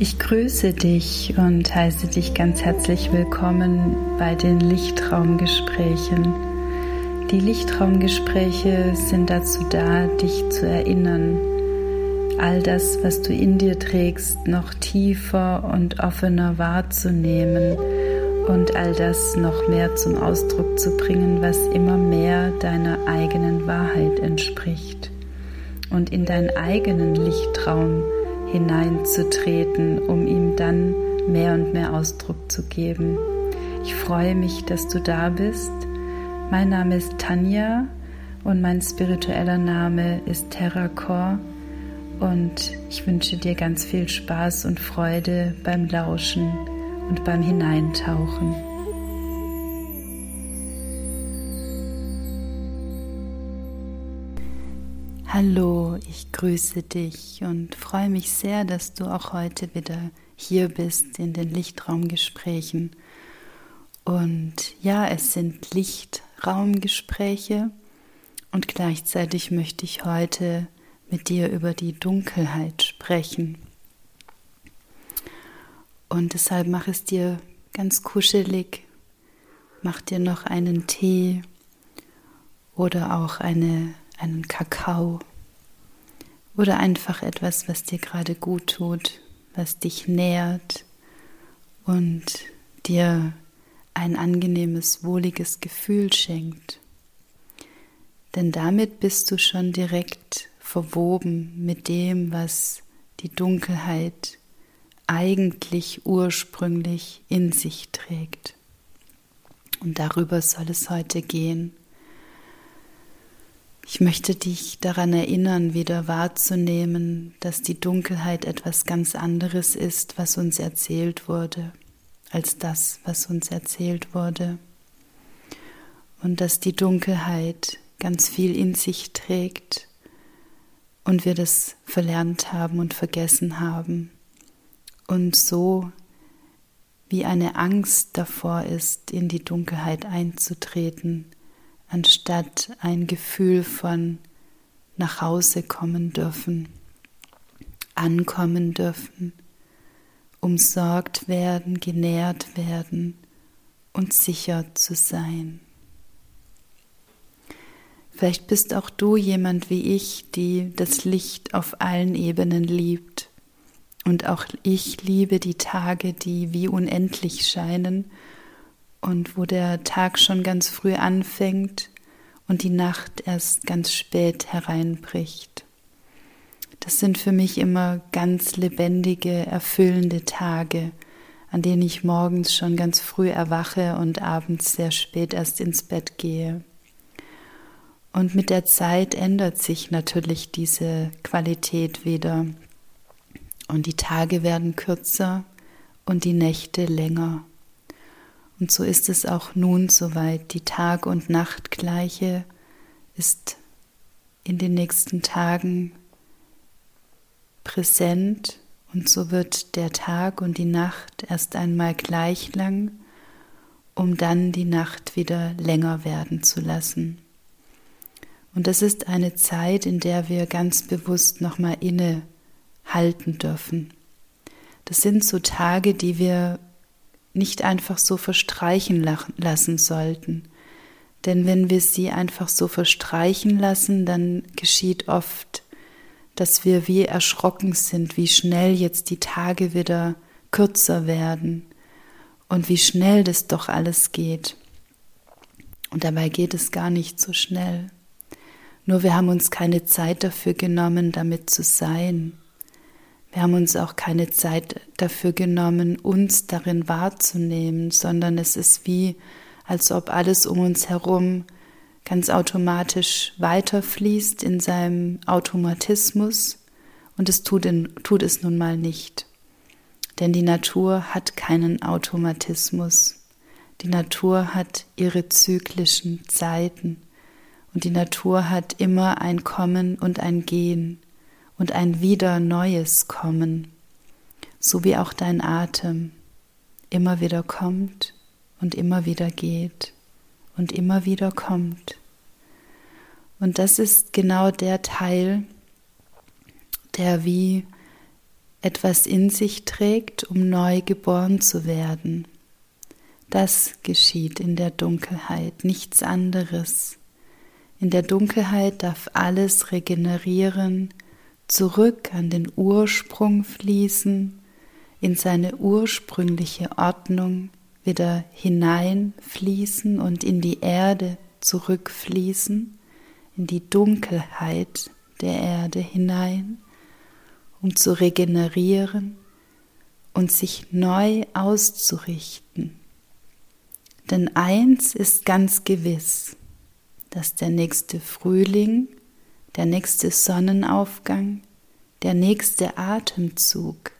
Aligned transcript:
Ich 0.00 0.18
grüße 0.18 0.72
dich 0.72 1.34
und 1.38 1.72
heiße 1.72 2.08
dich 2.08 2.34
ganz 2.34 2.62
herzlich 2.62 3.12
willkommen 3.12 3.94
bei 4.18 4.34
den 4.34 4.58
Lichtraumgesprächen. 4.58 6.34
Die 7.30 7.38
Lichtraumgespräche 7.38 8.96
sind 8.96 9.30
dazu 9.30 9.64
da, 9.70 10.08
dich 10.20 10.48
zu 10.50 10.66
erinnern, 10.66 11.38
all 12.40 12.60
das, 12.60 12.98
was 13.04 13.22
du 13.22 13.32
in 13.32 13.56
dir 13.56 13.78
trägst, 13.78 14.48
noch 14.48 14.74
tiefer 14.74 15.70
und 15.72 16.00
offener 16.00 16.58
wahrzunehmen 16.58 17.78
und 18.48 18.74
all 18.74 18.94
das 18.94 19.36
noch 19.36 19.68
mehr 19.68 19.94
zum 19.94 20.20
Ausdruck 20.20 20.76
zu 20.76 20.96
bringen, 20.96 21.40
was 21.40 21.56
immer 21.68 21.96
mehr 21.96 22.50
deiner 22.58 22.98
eigenen 23.06 23.68
Wahrheit 23.68 24.18
entspricht 24.18 25.12
und 25.90 26.10
in 26.10 26.24
deinen 26.24 26.50
eigenen 26.56 27.14
Lichtraum 27.14 28.02
hineinzutreten, 28.54 29.98
um 29.98 30.28
ihm 30.28 30.54
dann 30.54 30.94
mehr 31.26 31.54
und 31.54 31.72
mehr 31.72 31.92
Ausdruck 31.92 32.52
zu 32.52 32.62
geben. 32.62 33.18
Ich 33.82 33.96
freue 33.96 34.36
mich, 34.36 34.64
dass 34.64 34.86
du 34.86 35.00
da 35.00 35.28
bist. 35.28 35.72
Mein 36.52 36.68
Name 36.68 36.94
ist 36.94 37.18
Tanja 37.18 37.88
und 38.44 38.62
mein 38.62 38.80
spiritueller 38.80 39.58
Name 39.58 40.20
ist 40.26 40.50
Terracor 40.50 41.40
und 42.20 42.70
ich 42.90 43.04
wünsche 43.08 43.36
dir 43.38 43.56
ganz 43.56 43.84
viel 43.84 44.08
Spaß 44.08 44.66
und 44.66 44.78
Freude 44.78 45.56
beim 45.64 45.88
Lauschen 45.88 46.52
und 47.08 47.24
beim 47.24 47.42
Hineintauchen. 47.42 48.54
Hallo, 55.46 55.98
ich 56.08 56.32
grüße 56.32 56.82
dich 56.82 57.42
und 57.42 57.74
freue 57.74 58.08
mich 58.08 58.32
sehr, 58.32 58.64
dass 58.64 58.94
du 58.94 59.04
auch 59.04 59.34
heute 59.34 59.74
wieder 59.74 60.10
hier 60.36 60.70
bist 60.70 61.18
in 61.18 61.34
den 61.34 61.50
Lichtraumgesprächen. 61.50 62.96
Und 64.04 64.54
ja, 64.80 65.06
es 65.06 65.34
sind 65.34 65.74
Lichtraumgespräche 65.74 67.70
und 68.52 68.68
gleichzeitig 68.68 69.50
möchte 69.50 69.84
ich 69.84 70.06
heute 70.06 70.66
mit 71.10 71.28
dir 71.28 71.50
über 71.50 71.74
die 71.74 71.92
Dunkelheit 71.92 72.82
sprechen. 72.82 73.58
Und 76.08 76.32
deshalb 76.32 76.68
mach 76.68 76.88
es 76.88 77.04
dir 77.04 77.38
ganz 77.74 78.02
kuschelig, 78.02 78.84
mach 79.82 80.00
dir 80.00 80.20
noch 80.20 80.44
einen 80.44 80.86
Tee 80.86 81.42
oder 82.74 83.18
auch 83.18 83.40
eine 83.40 83.92
einen 84.18 84.46
Kakao 84.48 85.20
oder 86.56 86.78
einfach 86.78 87.22
etwas, 87.22 87.68
was 87.68 87.82
dir 87.82 87.98
gerade 87.98 88.34
gut 88.34 88.66
tut, 88.66 89.20
was 89.54 89.78
dich 89.78 90.08
nährt 90.08 90.84
und 91.84 92.24
dir 92.86 93.32
ein 93.94 94.16
angenehmes, 94.16 95.04
wohliges 95.04 95.60
Gefühl 95.60 96.12
schenkt. 96.12 96.80
Denn 98.34 98.50
damit 98.50 99.00
bist 99.00 99.30
du 99.30 99.38
schon 99.38 99.72
direkt 99.72 100.48
verwoben 100.58 101.64
mit 101.64 101.88
dem, 101.88 102.32
was 102.32 102.82
die 103.20 103.28
Dunkelheit 103.28 104.38
eigentlich 105.06 106.04
ursprünglich 106.04 107.22
in 107.28 107.52
sich 107.52 107.90
trägt. 107.92 108.54
Und 109.80 109.98
darüber 109.98 110.40
soll 110.42 110.70
es 110.70 110.90
heute 110.90 111.22
gehen. 111.22 111.74
Ich 113.86 114.00
möchte 114.00 114.34
dich 114.34 114.78
daran 114.80 115.12
erinnern, 115.12 115.74
wieder 115.74 116.08
wahrzunehmen, 116.08 117.34
dass 117.40 117.60
die 117.60 117.78
Dunkelheit 117.78 118.46
etwas 118.46 118.86
ganz 118.86 119.14
anderes 119.14 119.76
ist, 119.76 120.16
was 120.16 120.38
uns 120.38 120.58
erzählt 120.58 121.28
wurde, 121.28 121.72
als 122.30 122.56
das, 122.56 123.00
was 123.04 123.26
uns 123.26 123.50
erzählt 123.50 124.14
wurde. 124.14 124.58
Und 126.22 126.40
dass 126.40 126.60
die 126.60 126.74
Dunkelheit 126.74 127.78
ganz 127.98 128.28
viel 128.28 128.56
in 128.56 128.74
sich 128.74 129.12
trägt 129.12 129.88
und 131.04 131.26
wir 131.26 131.34
das 131.34 131.76
verlernt 131.84 132.52
haben 132.52 132.78
und 132.78 132.94
vergessen 132.94 133.60
haben. 133.60 134.10
Und 135.06 135.36
so 135.36 135.92
wie 137.10 137.26
eine 137.26 137.56
Angst 137.56 138.16
davor 138.16 138.64
ist, 138.64 139.10
in 139.10 139.28
die 139.28 139.44
Dunkelheit 139.44 140.06
einzutreten, 140.06 141.26
anstatt 141.88 142.76
ein 142.80 143.06
Gefühl 143.06 143.64
von 143.64 144.18
nach 144.96 145.20
Hause 145.20 145.62
kommen 145.62 146.12
dürfen, 146.12 146.68
ankommen 147.94 148.74
dürfen, 148.74 149.32
umsorgt 150.40 151.28
werden, 151.28 151.80
genährt 151.80 152.56
werden 152.56 153.18
und 153.92 154.12
sicher 154.12 154.66
zu 154.74 154.94
sein. 154.94 155.60
Vielleicht 158.10 158.46
bist 158.46 158.74
auch 158.74 158.90
du 158.90 159.16
jemand 159.16 159.70
wie 159.70 159.94
ich, 159.94 160.30
die 160.30 160.72
das 160.76 161.04
Licht 161.04 161.54
auf 161.54 161.80
allen 161.80 162.14
Ebenen 162.14 162.62
liebt. 162.62 163.30
Und 164.04 164.28
auch 164.28 164.44
ich 164.62 165.02
liebe 165.02 165.40
die 165.40 165.56
Tage, 165.56 166.12
die 166.12 166.52
wie 166.52 166.68
unendlich 166.68 167.46
scheinen 167.46 168.10
und 169.04 169.36
wo 169.36 169.44
der 169.44 169.84
Tag 169.84 170.18
schon 170.18 170.42
ganz 170.42 170.68
früh 170.68 170.94
anfängt 170.94 171.90
und 172.48 172.62
die 172.62 172.70
Nacht 172.70 173.22
erst 173.26 173.66
ganz 173.66 173.92
spät 173.92 174.52
hereinbricht. 174.52 175.64
Das 176.80 177.00
sind 177.00 177.18
für 177.18 177.32
mich 177.32 177.58
immer 177.58 178.00
ganz 178.12 178.56
lebendige, 178.56 179.46
erfüllende 179.46 180.24
Tage, 180.24 180.90
an 181.50 181.60
denen 181.60 181.82
ich 181.82 182.02
morgens 182.02 182.54
schon 182.54 182.76
ganz 182.76 183.00
früh 183.00 183.28
erwache 183.28 183.96
und 183.96 184.22
abends 184.22 184.72
sehr 184.72 184.90
spät 184.90 185.34
erst 185.34 185.60
ins 185.60 185.82
Bett 185.82 186.16
gehe. 186.18 186.64
Und 188.12 188.34
mit 188.34 188.48
der 188.48 188.64
Zeit 188.64 189.14
ändert 189.14 189.60
sich 189.60 189.90
natürlich 189.90 190.50
diese 190.50 191.10
Qualität 191.22 192.04
wieder. 192.04 192.46
Und 193.68 193.86
die 193.86 193.96
Tage 193.96 194.42
werden 194.42 194.76
kürzer 194.76 195.44
und 196.06 196.24
die 196.24 196.32
Nächte 196.32 196.86
länger. 196.86 197.44
Und 198.64 198.72
so 198.72 198.82
ist 198.82 199.10
es 199.10 199.26
auch 199.26 199.54
nun 199.54 199.90
soweit. 199.90 200.54
Die 200.54 200.62
Tag- 200.62 201.04
und 201.04 201.28
Nachtgleiche 201.28 202.46
ist 203.14 203.58
in 204.42 204.56
den 204.56 204.72
nächsten 204.72 205.20
Tagen 205.20 205.92
präsent 207.62 208.58
und 208.94 209.10
so 209.10 209.30
wird 209.30 209.76
der 209.76 209.92
Tag 209.92 210.40
und 210.40 210.56
die 210.56 210.64
Nacht 210.64 211.26
erst 211.28 211.56
einmal 211.56 211.92
gleich 211.92 212.54
lang, 212.54 212.92
um 213.94 214.16
dann 214.16 214.50
die 214.50 214.64
Nacht 214.64 215.14
wieder 215.14 215.52
länger 215.58 216.06
werden 216.06 216.42
zu 216.42 216.62
lassen. 216.62 217.18
Und 218.54 218.66
das 218.66 218.80
ist 218.80 219.08
eine 219.08 219.34
Zeit, 219.34 219.84
in 219.84 220.00
der 220.00 220.30
wir 220.30 220.46
ganz 220.46 220.84
bewusst 220.84 221.42
nochmal 221.42 221.76
innehalten 221.80 223.36
dürfen. 223.36 223.92
Das 224.86 225.02
sind 225.02 225.22
so 225.22 225.38
Tage, 225.38 225.92
die 225.92 226.16
wir 226.16 226.58
nicht 227.34 227.62
einfach 227.62 227.98
so 227.98 228.16
verstreichen 228.16 229.04
lassen 229.36 229.76
sollten. 229.76 230.44
Denn 231.26 231.46
wenn 231.46 231.70
wir 231.70 231.80
sie 231.80 232.10
einfach 232.10 232.48
so 232.48 232.68
verstreichen 232.68 233.58
lassen, 233.58 234.06
dann 234.06 234.44
geschieht 234.56 235.08
oft, 235.08 235.62
dass 236.36 236.64
wir 236.64 236.88
wie 236.88 237.04
erschrocken 237.04 237.72
sind, 237.72 238.16
wie 238.16 238.28
schnell 238.28 238.74
jetzt 238.74 239.10
die 239.10 239.20
Tage 239.20 239.74
wieder 239.74 240.16
kürzer 240.50 241.06
werden 241.06 241.66
und 242.48 242.68
wie 242.68 242.78
schnell 242.78 243.24
das 243.24 243.46
doch 243.46 243.68
alles 243.68 244.12
geht. 244.12 244.56
Und 245.90 246.04
dabei 246.04 246.28
geht 246.28 246.54
es 246.54 246.70
gar 246.70 246.90
nicht 246.90 247.20
so 247.20 247.32
schnell. 247.32 247.90
Nur 248.84 249.02
wir 249.02 249.14
haben 249.14 249.28
uns 249.28 249.50
keine 249.50 249.84
Zeit 249.84 250.24
dafür 250.24 250.54
genommen, 250.54 251.12
damit 251.12 251.50
zu 251.50 251.62
sein. 251.62 252.34
Wir 253.34 253.42
haben 253.42 253.54
uns 253.54 253.74
auch 253.74 253.96
keine 253.96 254.30
Zeit 254.30 254.80
dafür 254.96 255.32
genommen, 255.32 255.98
uns 255.98 256.46
darin 256.46 256.88
wahrzunehmen, 256.88 257.90
sondern 257.90 258.38
es 258.38 258.54
ist 258.54 258.86
wie, 258.86 259.16
als 259.64 259.90
ob 259.90 260.08
alles 260.08 260.46
um 260.46 260.60
uns 260.60 260.88
herum 260.88 261.44
ganz 262.04 262.30
automatisch 262.30 263.32
weiterfließt 263.38 264.44
in 264.44 264.60
seinem 264.60 265.18
Automatismus 265.26 266.58
und 267.16 267.28
es 267.28 267.42
tut, 267.42 267.66
in, 267.66 267.92
tut 268.04 268.22
es 268.22 268.42
nun 268.42 268.56
mal 268.56 268.76
nicht. 268.76 269.26
Denn 270.20 270.32
die 270.32 270.42
Natur 270.42 271.12
hat 271.12 271.36
keinen 271.36 271.82
Automatismus. 271.82 273.16
Die 273.80 273.88
Natur 273.88 274.54
hat 274.54 274.86
ihre 274.94 275.28
zyklischen 275.28 276.22
Zeiten 276.28 276.98
und 277.74 277.82
die 277.82 277.90
Natur 277.90 278.48
hat 278.48 278.76
immer 278.78 279.20
ein 279.20 279.42
Kommen 279.42 279.96
und 279.96 280.20
ein 280.20 280.46
Gehen 280.46 281.00
und 281.58 281.72
ein 281.72 282.00
wieder 282.00 282.40
neues 282.40 283.08
Kommen, 283.08 283.72
so 284.58 284.84
wie 284.84 284.96
auch 284.96 285.12
dein 285.12 285.40
Atem 285.40 286.12
immer 286.90 287.20
wieder 287.20 287.42
kommt 287.42 288.14
und 288.60 288.74
immer 288.74 289.04
wieder 289.04 289.30
geht 289.30 289.92
und 290.56 290.72
immer 290.72 291.04
wieder 291.04 291.32
kommt. 291.32 291.96
Und 293.40 293.58
das 293.58 293.78
ist 293.78 294.12
genau 294.12 294.50
der 294.50 294.82
Teil, 294.82 295.44
der 296.96 297.24
wie 297.24 297.66
etwas 298.62 299.06
in 299.06 299.28
sich 299.28 299.64
trägt, 299.64 300.24
um 300.24 300.48
neu 300.48 300.80
geboren 300.80 301.40
zu 301.40 301.66
werden. 301.66 302.26
Das 303.28 303.74
geschieht 303.82 304.40
in 304.40 304.56
der 304.56 304.70
Dunkelheit, 304.70 305.64
nichts 305.64 306.02
anderes. 306.02 306.96
In 307.80 307.90
der 307.90 308.02
Dunkelheit 308.02 308.82
darf 308.82 309.10
alles 309.12 309.72
regenerieren, 309.72 310.94
zurück 311.54 312.12
an 312.12 312.30
den 312.30 312.50
Ursprung 312.56 313.44
fließen, 313.44 314.40
in 315.00 315.14
seine 315.14 315.54
ursprüngliche 315.54 316.68
Ordnung 316.76 317.50
wieder 317.84 318.24
hineinfließen 318.32 320.00
und 320.00 320.24
in 320.24 320.40
die 320.40 320.58
Erde 320.62 321.16
zurückfließen, 321.38 322.76
in 323.36 323.46
die 323.46 323.70
Dunkelheit 323.70 324.90
der 325.20 325.38
Erde 325.38 325.78
hinein, 325.78 326.58
um 327.62 327.76
zu 327.76 327.92
regenerieren 327.92 329.16
und 330.12 330.32
sich 330.32 330.72
neu 330.72 331.22
auszurichten. 331.34 332.80
Denn 334.10 334.34
eins 334.34 334.96
ist 334.96 335.24
ganz 335.24 335.62
gewiss, 335.62 336.36
dass 337.10 337.36
der 337.36 337.50
nächste 337.50 338.00
Frühling, 338.00 338.88
der 339.56 339.66
nächste 339.66 340.10
Sonnenaufgang, 340.10 341.42
der 342.02 342.14
nächste 342.14 342.76
Atemzug 342.76 343.92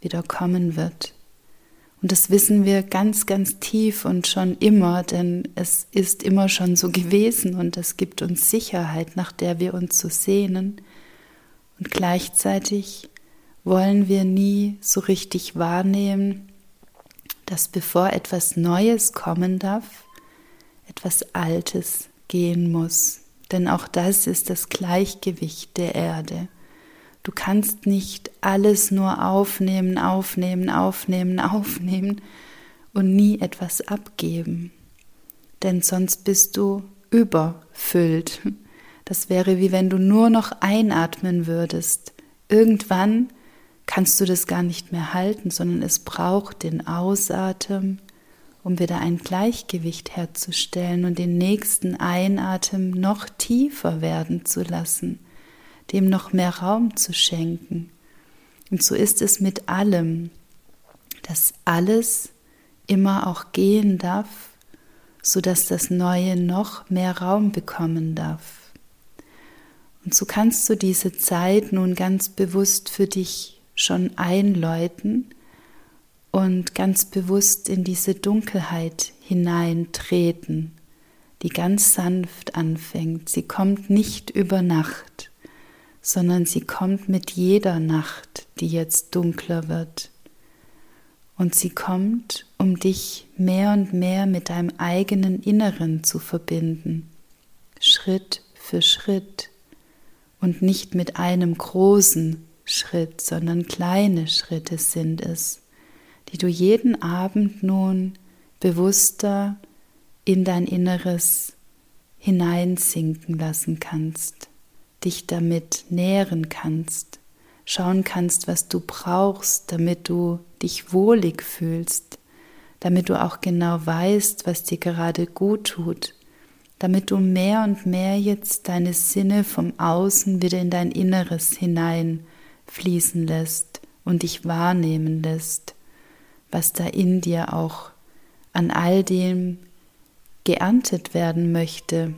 wieder 0.00 0.22
kommen 0.22 0.76
wird. 0.76 1.14
Und 2.02 2.12
das 2.12 2.30
wissen 2.30 2.64
wir 2.64 2.82
ganz, 2.82 3.26
ganz 3.26 3.58
tief 3.60 4.04
und 4.06 4.26
schon 4.26 4.56
immer, 4.58 5.02
denn 5.02 5.48
es 5.54 5.86
ist 5.92 6.22
immer 6.22 6.48
schon 6.48 6.74
so 6.74 6.90
gewesen 6.90 7.54
und 7.54 7.76
es 7.76 7.98
gibt 7.98 8.22
uns 8.22 8.50
Sicherheit, 8.50 9.16
nach 9.16 9.32
der 9.32 9.60
wir 9.60 9.74
uns 9.74 9.98
so 9.98 10.08
sehnen. 10.08 10.80
Und 11.78 11.90
gleichzeitig 11.90 13.10
wollen 13.64 14.08
wir 14.08 14.24
nie 14.24 14.78
so 14.80 15.00
richtig 15.00 15.56
wahrnehmen, 15.56 16.48
dass 17.44 17.68
bevor 17.68 18.12
etwas 18.12 18.56
Neues 18.56 19.12
kommen 19.12 19.58
darf, 19.58 20.04
etwas 20.88 21.34
Altes 21.34 22.08
gehen 22.28 22.72
muss. 22.72 23.20
Denn 23.52 23.68
auch 23.68 23.88
das 23.88 24.26
ist 24.26 24.50
das 24.50 24.68
Gleichgewicht 24.68 25.76
der 25.76 25.94
Erde. 25.94 26.48
Du 27.22 27.32
kannst 27.34 27.86
nicht 27.86 28.30
alles 28.40 28.90
nur 28.90 29.24
aufnehmen, 29.24 29.98
aufnehmen, 29.98 30.70
aufnehmen, 30.70 31.40
aufnehmen 31.40 32.20
und 32.94 33.14
nie 33.14 33.40
etwas 33.40 33.80
abgeben. 33.82 34.72
Denn 35.62 35.82
sonst 35.82 36.24
bist 36.24 36.56
du 36.56 36.82
überfüllt. 37.10 38.40
Das 39.04 39.28
wäre 39.28 39.58
wie 39.58 39.72
wenn 39.72 39.90
du 39.90 39.98
nur 39.98 40.30
noch 40.30 40.52
einatmen 40.60 41.46
würdest. 41.46 42.12
Irgendwann 42.48 43.28
kannst 43.86 44.20
du 44.20 44.24
das 44.24 44.46
gar 44.46 44.62
nicht 44.62 44.92
mehr 44.92 45.12
halten, 45.12 45.50
sondern 45.50 45.82
es 45.82 45.98
braucht 45.98 46.62
den 46.62 46.86
Ausatmen 46.86 48.00
um 48.62 48.78
wieder 48.78 48.98
ein 48.98 49.18
Gleichgewicht 49.18 50.16
herzustellen 50.16 51.04
und 51.04 51.18
den 51.18 51.38
nächsten 51.38 51.96
Einatmen 51.96 52.90
noch 52.90 53.28
tiefer 53.28 54.00
werden 54.00 54.44
zu 54.44 54.62
lassen, 54.62 55.18
dem 55.92 56.08
noch 56.08 56.32
mehr 56.32 56.58
Raum 56.58 56.96
zu 56.96 57.12
schenken. 57.12 57.90
Und 58.70 58.82
so 58.82 58.94
ist 58.94 59.22
es 59.22 59.40
mit 59.40 59.68
allem, 59.68 60.30
dass 61.22 61.54
alles 61.64 62.30
immer 62.86 63.26
auch 63.26 63.52
gehen 63.52 63.98
darf, 63.98 64.28
so 65.22 65.40
dass 65.40 65.66
das 65.66 65.90
Neue 65.90 66.36
noch 66.36 66.88
mehr 66.90 67.18
Raum 67.18 67.52
bekommen 67.52 68.14
darf. 68.14 68.72
Und 70.04 70.14
so 70.14 70.24
kannst 70.24 70.68
du 70.68 70.76
diese 70.76 71.12
Zeit 71.12 71.72
nun 71.72 71.94
ganz 71.94 72.28
bewusst 72.30 72.88
für 72.88 73.06
dich 73.06 73.60
schon 73.74 74.16
einläuten, 74.16 75.26
und 76.30 76.74
ganz 76.74 77.04
bewusst 77.04 77.68
in 77.68 77.84
diese 77.84 78.14
Dunkelheit 78.14 79.12
hineintreten, 79.20 80.72
die 81.42 81.48
ganz 81.48 81.94
sanft 81.94 82.54
anfängt. 82.54 83.28
Sie 83.28 83.42
kommt 83.42 83.90
nicht 83.90 84.30
über 84.30 84.62
Nacht, 84.62 85.30
sondern 86.02 86.46
sie 86.46 86.60
kommt 86.60 87.08
mit 87.08 87.32
jeder 87.32 87.80
Nacht, 87.80 88.46
die 88.60 88.68
jetzt 88.68 89.14
dunkler 89.14 89.68
wird. 89.68 90.10
Und 91.36 91.54
sie 91.54 91.70
kommt, 91.70 92.46
um 92.58 92.78
dich 92.78 93.26
mehr 93.36 93.72
und 93.72 93.94
mehr 93.94 94.26
mit 94.26 94.50
deinem 94.50 94.72
eigenen 94.76 95.42
Inneren 95.42 96.04
zu 96.04 96.18
verbinden, 96.18 97.08
Schritt 97.80 98.42
für 98.54 98.82
Schritt 98.82 99.48
und 100.40 100.60
nicht 100.60 100.94
mit 100.94 101.16
einem 101.16 101.56
großen 101.56 102.44
Schritt, 102.64 103.22
sondern 103.22 103.66
kleine 103.66 104.28
Schritte 104.28 104.76
sind 104.76 105.22
es 105.22 105.62
die 106.32 106.38
du 106.38 106.46
jeden 106.46 107.02
Abend 107.02 107.62
nun 107.62 108.14
bewusster 108.60 109.56
in 110.24 110.44
dein 110.44 110.66
Inneres 110.66 111.54
hineinsinken 112.18 113.38
lassen 113.38 113.80
kannst, 113.80 114.48
dich 115.04 115.26
damit 115.26 115.86
nähren 115.88 116.48
kannst, 116.48 117.18
schauen 117.64 118.04
kannst, 118.04 118.46
was 118.46 118.68
du 118.68 118.80
brauchst, 118.80 119.72
damit 119.72 120.08
du 120.08 120.38
dich 120.62 120.92
wohlig 120.92 121.42
fühlst, 121.42 122.18
damit 122.80 123.08
du 123.08 123.20
auch 123.20 123.40
genau 123.40 123.84
weißt, 123.84 124.46
was 124.46 124.62
dir 124.62 124.78
gerade 124.78 125.26
gut 125.26 125.68
tut, 125.68 126.14
damit 126.78 127.10
du 127.10 127.16
mehr 127.16 127.64
und 127.64 127.86
mehr 127.86 128.18
jetzt 128.18 128.68
deine 128.68 128.92
Sinne 128.92 129.42
vom 129.44 129.78
Außen 129.78 130.42
wieder 130.42 130.60
in 130.60 130.70
dein 130.70 130.90
Inneres 130.90 131.52
hineinfließen 131.56 133.26
lässt 133.26 133.80
und 134.04 134.22
dich 134.22 134.44
wahrnehmen 134.44 135.22
lässt 135.22 135.74
was 136.50 136.72
da 136.72 136.86
in 136.86 137.20
dir 137.20 137.52
auch 137.52 137.90
an 138.52 138.70
all 138.70 139.04
dem 139.04 139.58
geerntet 140.44 141.14
werden 141.14 141.52
möchte, 141.52 142.14